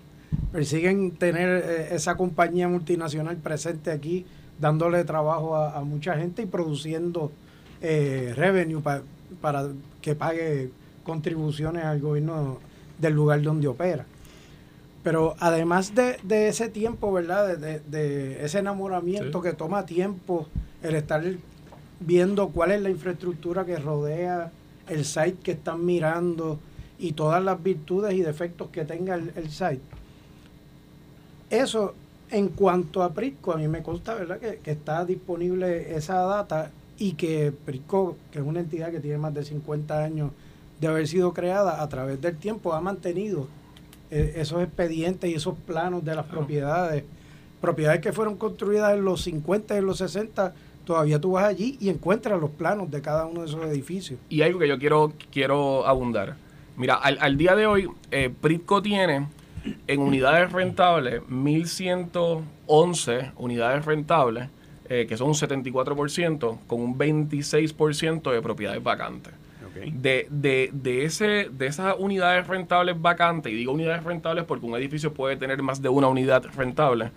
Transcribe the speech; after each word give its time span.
Persiguen 0.52 1.10
tener 1.10 1.64
eh, 1.66 1.96
esa 1.96 2.16
compañía 2.16 2.68
multinacional 2.68 3.36
presente 3.38 3.90
aquí, 3.90 4.28
dándole 4.60 5.04
trabajo 5.04 5.56
a, 5.56 5.84
mucha 5.84 6.16
gente 6.16 6.44
y 6.44 6.46
produciendo 6.46 7.32
eh, 7.82 8.32
revenue 8.36 8.84
para 9.42 9.70
que 10.04 10.14
pague 10.14 10.70
contribuciones 11.04 11.84
al 11.84 12.00
gobierno 12.00 12.60
del 13.00 13.16
lugar 13.16 13.42
donde 13.42 13.68
opera. 13.68 14.06
Pero 15.02 15.36
además 15.40 15.94
de, 15.96 16.48
ese 16.48 16.70
tiempo, 16.70 17.12
¿verdad? 17.12 17.58
De, 17.58 18.46
ese 18.46 18.60
enamoramiento 18.60 19.42
que 19.42 19.54
toma 19.54 19.88
tiempo, 19.88 20.48
el 20.84 20.94
estar 20.94 21.24
viendo 22.00 22.50
cuál 22.50 22.72
es 22.72 22.82
la 22.84 22.92
infraestructura 22.92 23.66
que 23.66 23.78
rodea 23.78 24.52
el 24.88 25.06
site 25.06 25.38
que 25.42 25.54
están 25.54 25.84
mirando 25.84 26.60
y 26.98 27.14
todas 27.14 27.44
las 27.44 27.62
virtudes 27.62 28.14
y 28.14 28.22
defectos 28.22 28.70
que 28.70 28.86
tenga 28.86 29.16
el, 29.16 29.50
site. 29.50 29.82
Eso, 31.50 31.94
en 32.32 32.50
cuanto 32.50 33.04
a 33.04 33.14
Prisco, 33.14 33.54
a 33.54 33.58
mí 33.58 33.68
me 33.68 33.84
consta, 33.84 34.16
¿verdad?, 34.16 34.40
que, 34.40 34.72
está 34.72 35.06
disponible 35.06 35.96
esa 35.96 36.22
data 36.22 36.72
y 36.98 37.14
que 37.14 37.52
Prisco, 37.66 38.18
que 38.32 38.40
es 38.40 38.46
una 38.46 38.62
entidad 38.62 38.92
que 38.92 39.00
tiene 39.00 39.18
más 39.18 39.34
de 39.34 39.44
50 39.44 40.04
años 40.04 40.32
de 40.80 40.88
haber 40.88 41.08
sido 41.08 41.34
creada, 41.34 41.82
a 41.82 41.90
través 41.90 42.22
del 42.22 42.38
tiempo 42.38 42.74
ha 42.74 42.82
mantenido 42.82 43.48
eh, 44.12 44.34
esos 44.38 44.62
expedientes 44.62 45.30
y 45.30 45.34
esos 45.34 45.56
planos 45.66 46.04
de 46.04 46.16
las 46.16 46.26
propiedades. 46.26 47.04
Propiedades 47.62 48.02
que 48.02 48.14
fueron 48.14 48.36
construidas 48.36 48.94
en 48.94 49.04
los 49.04 49.22
50 49.24 49.76
y 49.76 49.78
en 49.78 49.86
los 49.86 49.98
60 49.98 50.54
todavía 50.86 51.20
tú 51.20 51.32
vas 51.32 51.46
allí 51.46 51.78
y 51.82 51.90
encuentras 51.90 52.40
los 52.40 52.52
planos 52.52 52.90
de 52.92 53.02
cada 53.02 53.26
uno 53.26 53.42
de 53.42 53.48
esos 53.48 53.66
edificios. 53.66 54.20
Y 54.30 54.42
algo 54.42 54.60
que 54.60 54.68
yo 54.68 54.78
quiero, 54.78 55.14
quiero 55.32 55.86
abundar. 55.86 56.38
Mira, 56.78 56.96
al, 56.96 57.38
día 57.38 57.56
de 57.56 57.68
hoy, 57.68 57.88
eh, 58.12 58.30
Pritco 58.42 58.82
tiene 58.82 59.28
en 59.88 60.02
unidades 60.02 60.52
rentables 60.52 61.22
1.111 61.24 63.32
unidades 63.38 63.86
rentables, 63.86 64.50
eh, 64.90 65.06
que 65.08 65.16
son 65.18 65.30
un 65.30 65.36
74%, 65.36 66.58
con 66.68 66.82
un 66.82 66.98
26% 66.98 68.32
de 68.32 68.42
propiedades 68.42 68.84
vacantes. 68.84 69.32
De, 69.92 70.28
de, 70.30 70.70
de, 70.72 71.04
ese, 71.04 71.50
de 71.52 71.68
esas 71.68 71.98
unidades 72.00 72.48
rentables 72.48 73.02
vacantes, 73.02 73.52
y 73.52 73.58
digo 73.58 73.74
unidades 73.74 74.06
rentables 74.06 74.46
porque 74.46 74.66
un 74.66 74.74
edificio 74.76 75.14
puede 75.14 75.36
tener 75.36 75.62
más 75.62 75.82
de 75.82 75.90
una 75.90 76.08
unidad 76.08 76.46
rentable, 76.56 77.12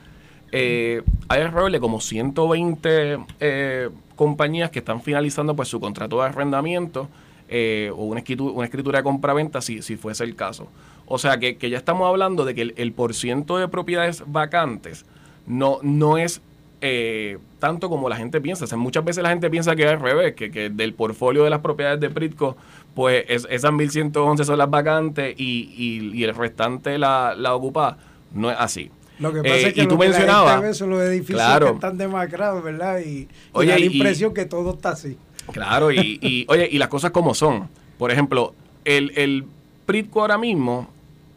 eh, 0.50 1.02
hay 1.28 1.42
alrededor 1.42 1.70
de 1.70 1.78
como 1.78 2.00
120 2.00 3.18
eh, 3.38 3.90
compañías 4.16 4.70
que 4.70 4.80
están 4.80 5.02
finalizando 5.02 5.54
pues 5.54 5.68
su 5.68 5.78
contrato 5.78 6.20
de 6.20 6.26
arrendamiento 6.26 7.08
eh, 7.48 7.90
o 7.94 8.04
una 8.04 8.20
escritura, 8.20 8.52
una 8.52 8.64
escritura 8.64 8.98
de 8.98 9.04
compraventa 9.04 9.60
si, 9.60 9.82
si 9.82 9.96
fuese 9.96 10.24
el 10.24 10.36
caso. 10.36 10.68
O 11.06 11.18
sea 11.18 11.38
que, 11.38 11.56
ya 11.70 11.78
estamos 11.78 12.08
hablando 12.08 12.44
de 12.44 12.54
que 12.54 12.62
el, 12.62 12.74
el 12.76 12.92
porciento 12.92 13.58
de 13.58 13.68
propiedades 13.68 14.22
vacantes 14.26 15.06
no, 15.46 15.78
no 15.82 16.18
es 16.18 16.42
tanto 17.58 17.88
como 17.88 18.08
la 18.08 18.16
gente 18.16 18.40
piensa. 18.40 18.64
O 18.64 18.68
sea, 18.68 18.78
muchas 18.78 19.04
veces 19.04 19.22
la 19.22 19.30
gente 19.30 19.50
piensa 19.50 19.74
que 19.74 19.84
es 19.84 19.90
al 19.90 20.00
revés, 20.00 20.34
que, 20.34 20.70
del 20.70 20.94
portfolio 20.94 21.44
de 21.44 21.50
las 21.50 21.60
propiedades 21.60 22.00
de 22.00 22.10
Pritco, 22.10 22.56
pues 22.94 23.24
esas 23.28 23.72
1111 23.72 24.44
son 24.44 24.58
las 24.58 24.70
vacantes 24.70 25.34
y, 25.36 26.12
y, 26.14 26.24
el 26.24 26.34
restante 26.34 26.98
la, 26.98 27.34
la 27.36 27.54
ocupa. 27.54 27.98
No 28.32 28.50
es 28.50 28.56
así. 28.58 28.90
Lo 29.18 29.32
que 29.32 29.42
pasa 29.42 29.56
es 29.56 29.74
que, 29.74 29.82
y 29.82 29.86
tú 29.86 29.98
mencionabas, 29.98 30.80
los 30.80 31.00
edificios 31.00 31.58
que 31.58 31.70
están 31.70 31.98
demacrados, 31.98 32.62
¿verdad? 32.62 33.00
Y, 33.00 33.28
oye, 33.52 33.70
da 33.70 33.78
la 33.78 33.84
impresión 33.84 34.32
que 34.32 34.44
todo 34.44 34.74
está 34.74 34.90
así. 34.90 35.16
Claro, 35.52 35.90
y, 35.90 36.46
oye, 36.48 36.68
y 36.70 36.78
las 36.78 36.88
cosas 36.88 37.10
como 37.10 37.34
son. 37.34 37.68
Por 37.98 38.10
ejemplo, 38.10 38.54
el, 38.84 39.12
el 39.16 39.44
Pritco 39.86 40.20
ahora 40.20 40.38
mismo 40.38 40.88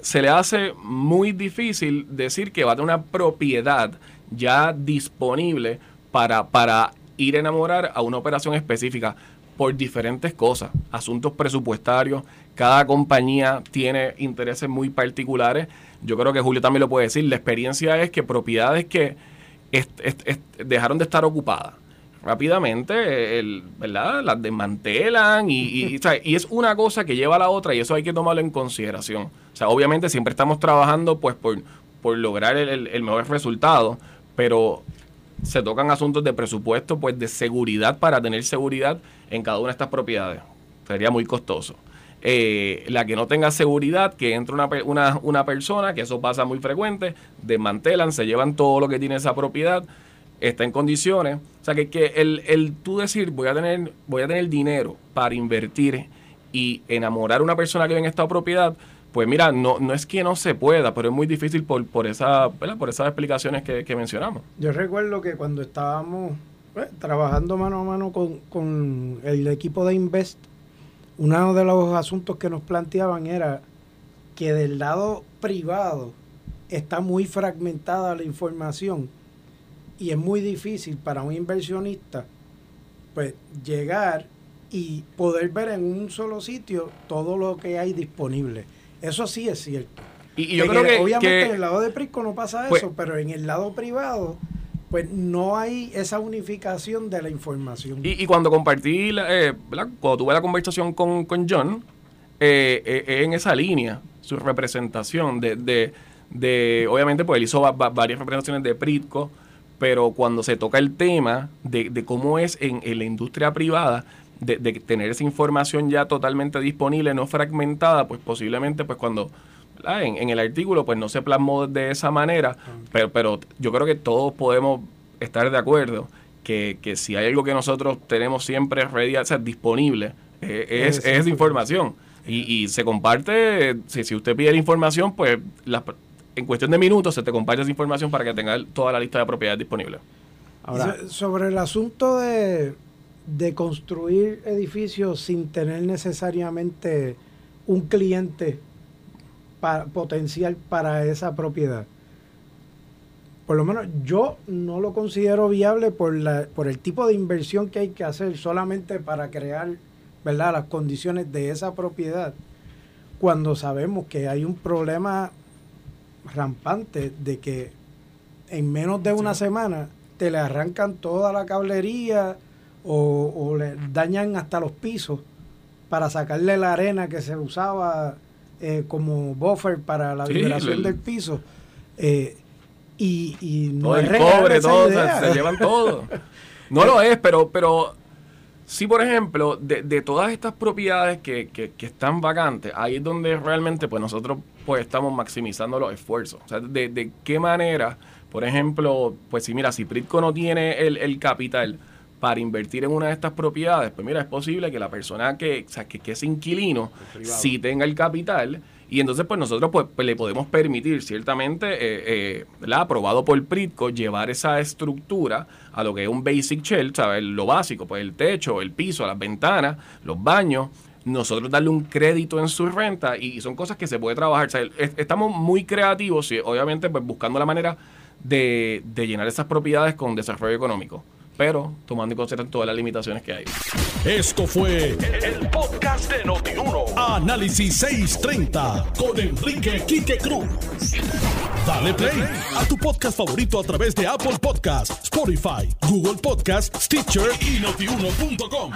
se 0.02 0.22
le 0.22 0.30
hace 0.30 0.74
muy 0.84 1.32
difícil 1.32 2.06
decir 2.10 2.52
que 2.52 2.64
va 2.64 2.74
a 2.74 2.76
tener 2.76 2.86
una 2.86 3.04
propiedad 3.04 3.92
ya 4.30 4.74
disponible 4.74 5.80
para, 6.12 6.48
para 6.48 6.92
ir 7.18 7.36
a 7.36 7.40
enamorar 7.40 7.92
a 7.94 8.02
una 8.02 8.18
operación 8.18 8.54
específica 8.56 9.16
por 9.58 9.76
diferentes 9.76 10.34
cosas, 10.34 10.72
asuntos 10.92 11.34
presupuestarios, 11.34 12.24
cada 12.56 12.86
compañía 12.86 13.62
tiene 13.70 14.16
intereses 14.18 14.68
muy 14.68 14.90
particulares. 14.90 15.68
Yo 16.02 16.18
creo 16.18 16.34
que 16.34 16.42
Julio 16.42 16.62
también 16.62 16.82
lo 16.82 16.90
puede 16.90 17.06
decir, 17.06 17.24
la 17.26 17.36
experiencia 17.36 18.02
es 18.02 18.10
que 18.10 18.24
propiedades 18.24 18.86
que 18.86 19.16
dejaron 20.66 20.98
de 20.98 21.04
estar 21.04 21.24
ocupadas 21.24 21.81
rápidamente, 22.24 23.40
el, 23.40 23.64
¿verdad? 23.78 24.24
Las 24.24 24.42
desmantelan 24.42 25.50
y, 25.50 26.00
es 26.24 26.48
una 26.50 26.76
cosa 26.76 27.06
que 27.06 27.16
lleva 27.16 27.36
a 27.36 27.40
la 27.40 27.50
otra 27.50 27.74
y 27.74 27.80
eso 27.80 27.96
hay 27.96 28.04
que 28.04 28.14
tomarlo 28.14 28.42
en 28.42 28.50
consideración. 28.50 29.24
O 29.24 29.56
sea, 29.56 29.70
obviamente 29.70 30.10
siempre 30.10 30.32
estamos 30.32 30.60
trabajando 30.60 31.20
pues 31.20 31.36
por, 31.36 31.58
lograr 32.18 32.58
el, 32.58 32.88
el 32.88 33.04
mejor 33.04 33.30
resultado, 33.30 33.98
pero 34.36 34.84
se 35.44 35.64
tocan 35.64 35.90
asuntos 35.92 36.24
de 36.24 36.34
presupuesto, 36.34 37.00
pues 37.00 37.18
de 37.18 37.28
seguridad 37.28 37.98
para 38.00 38.22
tener 38.22 38.44
seguridad 38.44 39.00
en 39.30 39.44
cada 39.44 39.58
una 39.60 39.68
de 39.68 39.72
estas 39.72 39.88
propiedades. 39.88 40.42
Sería 40.88 41.10
muy 41.10 41.26
costoso. 41.26 41.76
Eh, 42.24 42.86
la 42.88 43.06
que 43.06 43.16
no 43.16 43.26
tenga 43.26 43.50
seguridad, 43.50 44.14
que 44.14 44.36
entre 44.36 44.54
una, 44.54 44.70
una, 44.86 45.20
una, 45.24 45.46
persona, 45.46 45.96
que 45.96 46.02
eso 46.02 46.22
pasa 46.22 46.46
muy 46.46 46.60
frecuente, 46.60 47.16
desmantelan, 47.42 48.12
se 48.12 48.28
llevan 48.28 48.56
todo 48.56 48.80
lo 48.80 48.88
que 48.88 49.00
tiene 49.00 49.16
esa 49.16 49.34
propiedad, 49.34 49.84
está 50.42 50.64
en 50.64 50.72
condiciones. 50.72 51.38
O 51.62 51.66
sea, 51.66 51.76
que, 51.76 51.90
que 51.90 52.08
el, 52.18 52.42
el 52.48 52.74
tú 52.74 52.98
decir, 52.98 53.32
voy 53.32 53.48
a, 53.48 53.54
tener, 53.54 53.94
voy 54.08 54.24
a 54.24 54.28
tener 54.28 54.50
dinero 54.50 54.98
para 55.14 55.36
invertir 55.36 56.08
y 56.52 56.82
enamorar 56.88 57.40
a 57.40 57.44
una 57.44 57.56
persona 57.56 57.88
que 57.88 57.94
vive 57.94 58.00
en 58.00 58.10
esta 58.10 58.28
propiedad, 58.28 58.76
pues 59.14 59.28
mira, 59.28 59.52
no, 59.52 59.80
no 59.80 59.94
es 59.94 60.06
que 60.06 60.24
no 60.24 60.36
se 60.36 60.56
pueda, 60.56 60.94
pero 60.94 61.10
es 61.10 61.16
muy 61.16 61.28
difícil 61.28 61.64
por, 61.64 61.86
por, 61.86 62.08
esa, 62.08 62.50
por 62.50 62.90
esas 62.90 63.08
explicaciones 63.08 63.64
que, 63.64 63.86
que 63.86 63.96
mencionamos. 63.96 64.42
Yo 64.58 64.72
recuerdo 64.72 65.22
que 65.22 65.36
cuando 65.36 65.62
estábamos 65.62 66.34
pues, 66.74 66.90
trabajando 67.00 67.58
mano 67.58 67.82
a 67.82 67.84
mano 67.84 68.12
con, 68.12 68.40
con 68.50 69.20
el 69.24 69.48
equipo 69.48 69.86
de 69.86 69.94
Invest, 69.94 70.38
uno 71.18 71.54
de 71.54 71.64
los 71.64 71.94
asuntos 71.94 72.38
que 72.38 72.50
nos 72.50 72.62
planteaban 72.62 73.28
era 73.28 73.62
que 74.36 74.54
del 74.54 74.80
lado 74.80 75.24
privado 75.40 76.14
está 76.70 77.00
muy 77.00 77.26
fragmentada 77.26 78.16
la 78.16 78.24
información 78.24 79.10
y 80.02 80.10
es 80.10 80.18
muy 80.18 80.42
difícil 80.42 80.98
para 80.98 81.22
un 81.22 81.32
inversionista 81.32 82.26
pues 83.14 83.36
llegar 83.64 84.26
y 84.72 85.04
poder 85.16 85.50
ver 85.50 85.70
en 85.70 85.84
un 85.84 86.10
solo 86.10 86.42
sitio 86.42 86.90
todo 87.08 87.38
lo 87.38 87.58
que 87.58 87.78
hay 87.78 87.94
disponible. 87.94 88.66
Eso 89.02 89.28
sí 89.28 89.48
es 89.48 89.60
cierto. 89.60 90.02
Y, 90.36 90.56
yo 90.56 90.66
creo 90.66 90.84
que, 90.84 90.98
obviamente 90.98 91.46
en 91.46 91.52
el 91.52 91.62
lado 91.62 91.82
de 91.82 91.92
Prisco 91.92 92.24
no 92.24 92.34
pasa 92.34 92.66
pues 92.70 92.82
eso, 92.82 92.94
pero 92.96 93.18
en 93.18 93.30
el 93.30 93.46
lado 93.46 93.74
privado 93.74 94.38
pues 94.90 95.10
no 95.10 95.58
hay 95.58 95.92
esa 95.94 96.20
unificación 96.20 97.10
de 97.10 97.22
la 97.22 97.30
información. 97.30 98.00
Y, 98.04 98.26
cuando 98.26 98.50
compartí, 98.50 99.12
eh, 99.12 99.54
cuando 100.00 100.18
tuve 100.18 100.34
la 100.34 100.42
conversación 100.42 100.94
con, 100.94 101.48
John, 101.48 101.84
eh, 102.40 102.82
eh, 102.86 103.24
en 103.24 103.34
esa 103.34 103.56
línea, 103.56 104.02
su 104.20 104.36
representación 104.36 105.40
de, 105.40 105.94
de, 106.30 106.88
obviamente, 106.90 107.24
pues 107.24 107.38
él 107.38 107.44
hizo 107.44 107.62
varias 107.62 108.20
representaciones 108.20 108.64
de 108.64 108.76
Pritco, 108.76 109.32
pero 109.82 110.12
cuando 110.12 110.44
se 110.44 110.58
toca 110.58 110.78
el 110.78 110.96
tema 110.96 111.50
de, 111.64 111.90
de 111.90 112.06
cómo 112.06 112.38
es 112.38 112.56
en, 112.62 112.82
en, 112.84 113.00
la 113.00 113.04
industria 113.04 113.52
privada, 113.52 114.06
de, 114.40 114.58
de, 114.58 114.74
tener 114.74 115.10
esa 115.10 115.24
información 115.24 115.90
ya 115.90 116.06
totalmente 116.06 116.60
disponible, 116.60 117.16
no 117.16 117.26
fragmentada, 117.26 118.08
pues 118.08 118.22
posiblemente, 118.24 118.86
pues 118.86 119.00
cuando 119.00 119.32
en, 119.84 120.30
el 120.30 120.38
artículo 120.38 120.86
pues 120.86 121.00
no 121.00 121.10
se 121.10 121.24
plasmó 121.24 121.66
de 121.66 121.90
esa 121.90 122.12
manera, 122.12 122.58
pero, 122.92 123.10
pero 123.10 123.40
yo 123.58 123.72
creo 123.72 123.88
que 123.88 123.96
todos 123.96 124.34
podemos 124.34 124.82
estar 125.20 125.50
de 125.50 125.58
acuerdo 125.58 126.08
que, 126.44 126.78
si 126.96 127.16
hay 127.16 127.26
algo 127.26 127.44
que 127.44 127.56
nosotros 127.56 127.98
tenemos 128.06 128.46
siempre 128.46 128.86
ready, 128.86 129.16
o 129.16 129.26
sea, 129.26 129.40
disponible, 129.40 130.12
eh, 130.44 130.86
es, 130.88 131.04
es, 131.04 131.26
información. 131.26 131.96
Y, 132.28 132.42
y, 132.42 132.68
se 132.68 132.84
comparte, 132.84 133.78
si, 133.88 134.04
si 134.04 134.14
usted 134.14 134.36
pide 134.36 134.52
la 134.52 134.58
información, 134.58 135.16
pues 135.16 135.40
en 136.36 136.46
cuestión 136.46 136.72
de 136.72 136.78
minutos 136.78 137.16
se 137.16 137.24
te 137.24 137.32
comparte 137.32 137.62
esa 137.62 137.72
información 137.72 138.10
para 138.12 138.24
que 138.24 138.34
tenga 138.34 138.58
toda 138.74 138.92
la 138.92 139.00
lista 139.00 139.20
de 139.20 139.26
propiedades 139.26 139.60
disponible. 139.60 140.00
Ahora, 140.64 140.96
sobre 141.08 141.48
el 141.48 141.58
asunto 141.58 142.20
de, 142.20 142.76
de 143.26 143.54
construir 143.54 144.42
edificios 144.46 145.22
sin 145.22 145.50
tener 145.50 145.82
necesariamente 145.84 147.16
un 147.68 147.82
cliente 147.82 148.60
potencial 149.94 150.56
para 150.70 151.06
esa 151.06 151.36
propiedad. 151.36 151.86
Por 153.46 153.58
lo 153.58 153.66
menos 153.66 153.88
yo 154.04 154.38
no 154.48 154.80
lo 154.80 154.94
considero 154.94 155.50
viable 155.50 155.92
por, 155.92 156.16
la, 156.16 156.48
por 156.56 156.68
el 156.68 156.80
tipo 156.80 157.06
de 157.06 157.14
inversión 157.14 157.70
que 157.70 157.80
hay 157.80 157.90
que 157.90 158.04
hacer 158.04 158.38
solamente 158.38 159.00
para 159.00 159.30
crear 159.30 159.78
¿verdad? 160.24 160.54
las 160.54 160.66
condiciones 160.66 161.32
de 161.32 161.50
esa 161.50 161.76
propiedad, 161.76 162.34
cuando 163.20 163.56
sabemos 163.56 164.08
que 164.08 164.28
hay 164.28 164.46
un 164.46 164.56
problema 164.56 165.32
rampante 166.34 167.12
de 167.20 167.40
que 167.40 167.72
en 168.50 168.72
menos 168.72 169.02
de 169.04 169.14
una 169.14 169.34
semana 169.34 169.88
te 170.18 170.30
le 170.30 170.38
arrancan 170.38 170.96
toda 170.96 171.34
la 171.34 171.46
cablería 171.46 172.38
o, 172.84 173.34
o 173.36 173.58
le 173.58 173.76
dañan 173.92 174.36
hasta 174.36 174.60
los 174.60 174.72
pisos 174.72 175.20
para 175.90 176.10
sacarle 176.10 176.58
la 176.58 176.74
arena 176.74 177.08
que 177.08 177.22
se 177.22 177.36
usaba 177.36 178.16
eh, 178.62 178.86
como 178.88 179.34
buffer 179.34 179.80
para 179.80 180.16
la 180.16 180.26
vibración 180.26 180.84
del 180.84 180.96
piso. 180.96 181.42
Eh, 181.98 182.38
y, 182.98 183.36
y 183.42 183.72
no 183.74 183.96
el 183.98 184.08
cobre, 184.08 184.62
todo, 184.62 184.88
se, 184.90 185.34
llevan 185.34 185.58
todo. 185.60 186.04
No 186.70 186.86
lo 186.86 187.02
es, 187.02 187.18
pero, 187.18 187.50
pero 187.50 187.96
sí, 188.66 188.86
por 188.86 189.02
ejemplo, 189.02 189.58
de, 189.58 189.82
de 189.82 190.02
todas 190.02 190.32
estas 190.32 190.54
propiedades 190.54 191.20
que, 191.20 191.50
que, 191.50 191.72
que, 191.72 191.88
están 191.88 192.22
vacantes, 192.22 192.72
ahí 192.76 192.98
es 192.98 193.04
donde 193.04 193.36
realmente 193.36 193.88
pues 193.88 194.00
nosotros 194.00 194.38
pues 194.66 194.82
estamos 194.82 195.14
maximizando 195.14 195.80
los 195.80 195.94
esfuerzos. 195.94 196.42
O 196.46 196.48
sea, 196.48 196.60
de, 196.60 196.90
de 196.90 197.12
qué 197.24 197.40
manera, 197.40 197.98
por 198.32 198.44
ejemplo, 198.44 199.16
pues 199.30 199.46
si 199.46 199.54
mira, 199.54 199.72
si 199.72 199.86
Pritco 199.86 200.22
no 200.22 200.34
tiene 200.34 200.80
el, 200.80 200.98
el 200.98 201.20
capital, 201.20 201.80
para 202.22 202.40
invertir 202.40 202.84
en 202.84 202.92
una 202.92 203.08
de 203.08 203.14
estas 203.14 203.32
propiedades, 203.32 203.92
pues 203.92 204.06
mira, 204.06 204.22
es 204.22 204.28
posible 204.28 204.72
que 204.72 204.78
la 204.78 204.90
persona 204.90 205.40
que, 205.40 205.66
o 205.68 205.72
sea, 205.72 205.88
que, 205.88 205.98
que 205.98 206.12
es 206.12 206.22
inquilino 206.22 206.92
sí 207.24 207.58
tenga 207.58 207.84
el 207.84 207.96
capital 207.96 208.62
y 208.92 209.00
entonces 209.00 209.26
pues 209.26 209.40
nosotros 209.40 209.72
pues, 209.72 209.88
pues 209.96 210.06
le 210.06 210.16
podemos 210.16 210.46
permitir 210.48 211.02
ciertamente, 211.02 211.66
eh, 211.74 212.46
eh, 212.62 212.74
aprobado 212.74 213.26
por 213.26 213.44
Pritco, 213.46 213.90
llevar 213.90 214.30
esa 214.30 214.60
estructura 214.60 215.48
a 215.74 215.84
lo 215.84 215.96
que 215.96 216.04
es 216.04 216.10
un 216.10 216.24
basic 216.24 216.62
shell, 216.62 216.94
¿sabes? 216.94 217.24
Lo 217.24 217.48
básico, 217.48 217.88
pues 217.88 218.02
el 218.02 218.14
techo, 218.14 218.62
el 218.62 218.72
piso, 218.72 219.08
las 219.08 219.18
ventanas, 219.18 219.78
los 220.04 220.22
baños, 220.22 220.70
nosotros 221.06 221.50
darle 221.50 221.70
un 221.70 221.84
crédito 221.84 222.40
en 222.40 222.48
su 222.48 222.68
renta 222.68 223.18
y 223.18 223.42
son 223.42 223.56
cosas 223.56 223.78
que 223.78 223.88
se 223.88 224.00
puede 224.00 224.16
trabajar. 224.16 224.48
O 224.48 224.50
sea, 224.50 224.62
estamos 224.98 225.36
muy 225.36 225.66
creativos 225.66 226.32
y 226.32 226.40
obviamente 226.40 226.90
pues 226.90 227.04
buscando 227.04 227.40
la 227.40 227.46
manera 227.46 227.78
de, 228.24 228.82
de 228.86 229.08
llenar 229.08 229.28
esas 229.28 229.46
propiedades 229.46 229.96
con 229.96 230.16
desarrollo 230.16 230.56
económico 230.56 231.04
pero 231.42 231.74
tomando 231.88 232.14
en 232.14 232.18
consideración 232.18 232.52
todas 232.52 232.68
las 232.68 232.76
limitaciones 232.76 233.24
que 233.24 233.34
hay. 233.34 233.46
Esto 234.06 234.46
fue 234.46 234.90
el, 235.24 235.50
podcast 235.50 236.12
de 236.12 236.24
Notiuno. 236.24 236.86
Análisis 236.96 237.78
630 237.78 238.94
con 238.96 239.20
Enrique 239.20 239.84
Quique 239.88 240.20
Cruz. 240.20 240.46
Dale 241.66 241.96
play 241.96 242.24
a 242.56 242.64
tu 242.66 242.78
podcast 242.78 243.18
favorito 243.18 243.60
a 243.60 243.64
través 243.64 243.96
de 243.96 244.06
Apple 244.06 244.38
Podcasts, 244.40 245.00
Spotify, 245.04 245.68
Google 245.90 246.22
Podcasts, 246.22 246.86
Stitcher 246.86 247.32
y 247.40 247.60
notiuno.com. 247.60 248.72